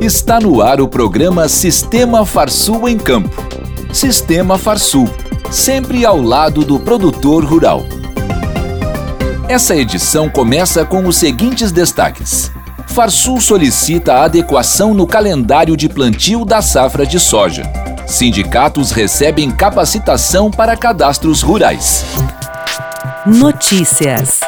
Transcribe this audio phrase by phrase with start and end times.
[0.00, 3.44] Está no ar o programa Sistema Farsul em Campo.
[3.92, 5.06] Sistema Farsul,
[5.50, 7.84] sempre ao lado do produtor rural.
[9.46, 12.50] Essa edição começa com os seguintes destaques.
[12.86, 17.70] Farsul solicita adequação no calendário de plantio da safra de soja.
[18.06, 22.06] Sindicatos recebem capacitação para cadastros rurais.
[23.26, 24.40] Notícias.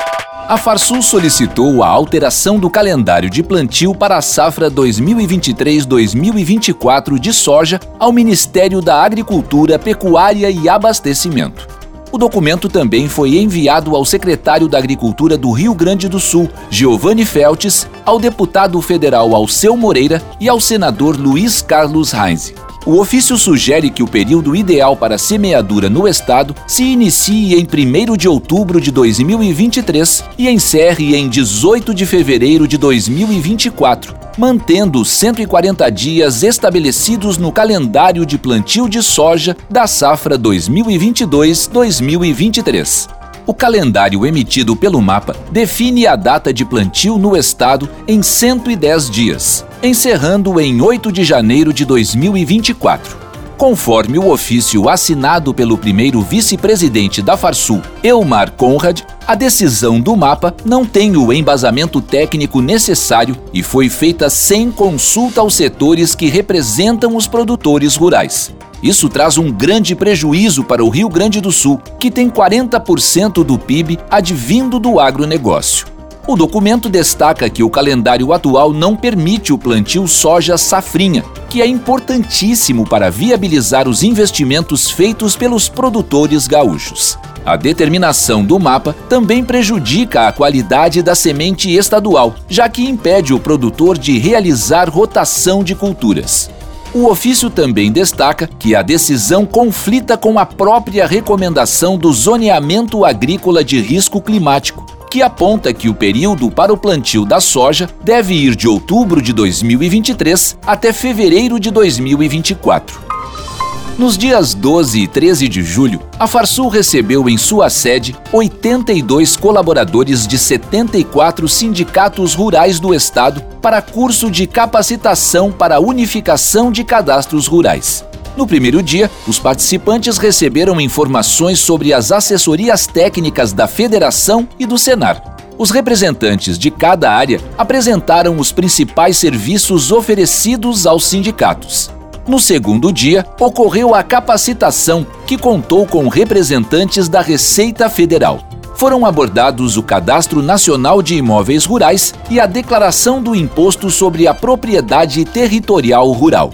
[0.52, 7.80] A Farsul solicitou a alteração do calendário de plantio para a safra 2023-2024 de soja
[7.98, 11.66] ao Ministério da Agricultura, Pecuária e Abastecimento.
[12.12, 17.24] O documento também foi enviado ao secretário da Agricultura do Rio Grande do Sul, Giovanni
[17.24, 22.52] Feltes, ao deputado federal Alceu Moreira e ao senador Luiz Carlos Heinz.
[22.84, 28.16] O ofício sugere que o período ideal para semeadura no estado se inicie em 1
[28.16, 35.88] de outubro de 2023 e encerre em 18 de fevereiro de 2024, mantendo os 140
[35.92, 43.21] dias estabelecidos no calendário de plantio de soja da safra 2022-2023.
[43.44, 49.66] O calendário emitido pelo mapa define a data de plantio no estado em 110 dias,
[49.82, 53.22] encerrando em 8 de janeiro de 2024.
[53.58, 60.54] Conforme o ofício assinado pelo primeiro vice-presidente da Farsul, Elmar Conrad, a decisão do mapa
[60.64, 67.16] não tem o embasamento técnico necessário e foi feita sem consulta aos setores que representam
[67.16, 68.52] os produtores rurais.
[68.82, 73.56] Isso traz um grande prejuízo para o Rio Grande do Sul, que tem 40% do
[73.56, 75.86] PIB advindo do agronegócio.
[76.26, 81.66] O documento destaca que o calendário atual não permite o plantio soja safrinha, que é
[81.66, 87.18] importantíssimo para viabilizar os investimentos feitos pelos produtores gaúchos.
[87.44, 93.40] A determinação do mapa também prejudica a qualidade da semente estadual, já que impede o
[93.40, 96.48] produtor de realizar rotação de culturas.
[96.94, 103.64] O ofício também destaca que a decisão conflita com a própria recomendação do Zoneamento Agrícola
[103.64, 108.54] de Risco Climático, que aponta que o período para o plantio da soja deve ir
[108.54, 113.11] de outubro de 2023 até fevereiro de 2024.
[113.98, 120.26] Nos dias 12 e 13 de julho, a Farsul recebeu em sua sede 82 colaboradores
[120.26, 128.02] de 74 sindicatos rurais do estado para curso de capacitação para unificação de cadastros rurais.
[128.34, 134.78] No primeiro dia, os participantes receberam informações sobre as assessorias técnicas da Federação e do
[134.78, 135.22] Senar.
[135.58, 141.90] Os representantes de cada área apresentaram os principais serviços oferecidos aos sindicatos.
[142.26, 148.40] No segundo dia, ocorreu a capacitação, que contou com representantes da Receita Federal.
[148.76, 154.34] Foram abordados o Cadastro Nacional de Imóveis Rurais e a Declaração do Imposto sobre a
[154.34, 156.52] Propriedade Territorial Rural.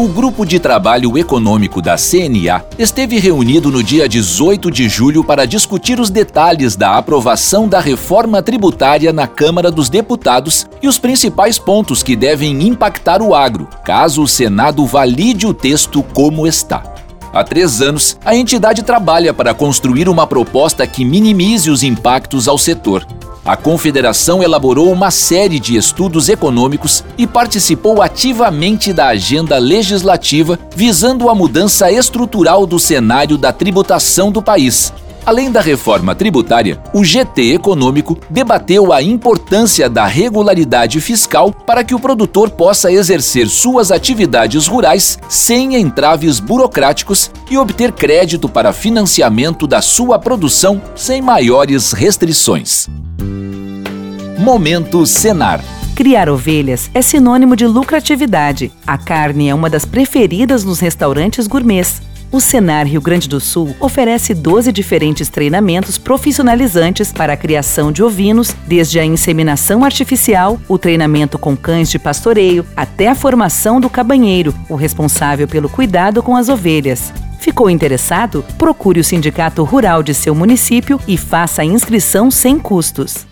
[0.00, 5.44] O Grupo de Trabalho Econômico da CNA esteve reunido no dia 18 de julho para
[5.44, 11.58] discutir os detalhes da aprovação da reforma tributária na Câmara dos Deputados e os principais
[11.58, 16.99] pontos que devem impactar o agro, caso o Senado valide o texto como está.
[17.32, 22.58] Há três anos, a entidade trabalha para construir uma proposta que minimize os impactos ao
[22.58, 23.06] setor.
[23.44, 31.30] A Confederação elaborou uma série de estudos econômicos e participou ativamente da agenda legislativa visando
[31.30, 34.92] a mudança estrutural do cenário da tributação do país.
[35.24, 41.94] Além da reforma tributária, o GT Econômico debateu a importância da regularidade fiscal para que
[41.94, 49.66] o produtor possa exercer suas atividades rurais sem entraves burocráticos e obter crédito para financiamento
[49.66, 52.88] da sua produção sem maiores restrições.
[54.38, 55.62] Momento Senar.
[55.94, 58.72] Criar ovelhas é sinônimo de lucratividade.
[58.86, 62.00] A carne é uma das preferidas nos restaurantes gourmets.
[62.32, 68.04] O Senar Rio Grande do Sul oferece 12 diferentes treinamentos profissionalizantes para a criação de
[68.04, 73.90] ovinos, desde a inseminação artificial, o treinamento com cães de pastoreio, até a formação do
[73.90, 77.12] cabanheiro, o responsável pelo cuidado com as ovelhas.
[77.40, 78.44] Ficou interessado?
[78.56, 83.26] Procure o sindicato rural de seu município e faça a inscrição sem custos.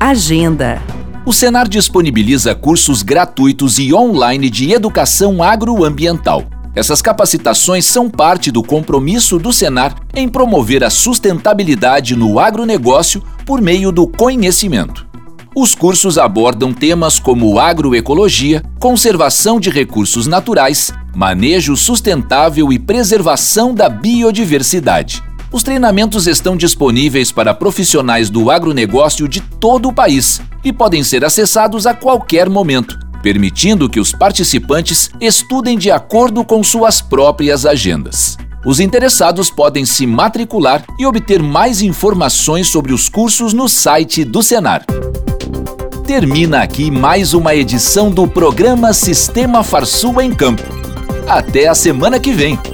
[0.00, 0.80] Agenda.
[1.26, 6.46] O Senar disponibiliza cursos gratuitos e online de educação agroambiental.
[6.74, 13.60] Essas capacitações são parte do compromisso do Senar em promover a sustentabilidade no agronegócio por
[13.60, 15.06] meio do conhecimento.
[15.54, 23.90] Os cursos abordam temas como agroecologia, conservação de recursos naturais, manejo sustentável e preservação da
[23.90, 25.22] biodiversidade.
[25.52, 31.22] Os treinamentos estão disponíveis para profissionais do agronegócio de todo o país e podem ser
[31.22, 38.36] acessados a qualquer momento, permitindo que os participantes estudem de acordo com suas próprias agendas.
[38.64, 44.42] Os interessados podem se matricular e obter mais informações sobre os cursos no site do
[44.42, 44.84] Senar.
[46.06, 50.62] Termina aqui mais uma edição do programa Sistema Farsul em Campo.
[51.26, 52.71] Até a semana que vem!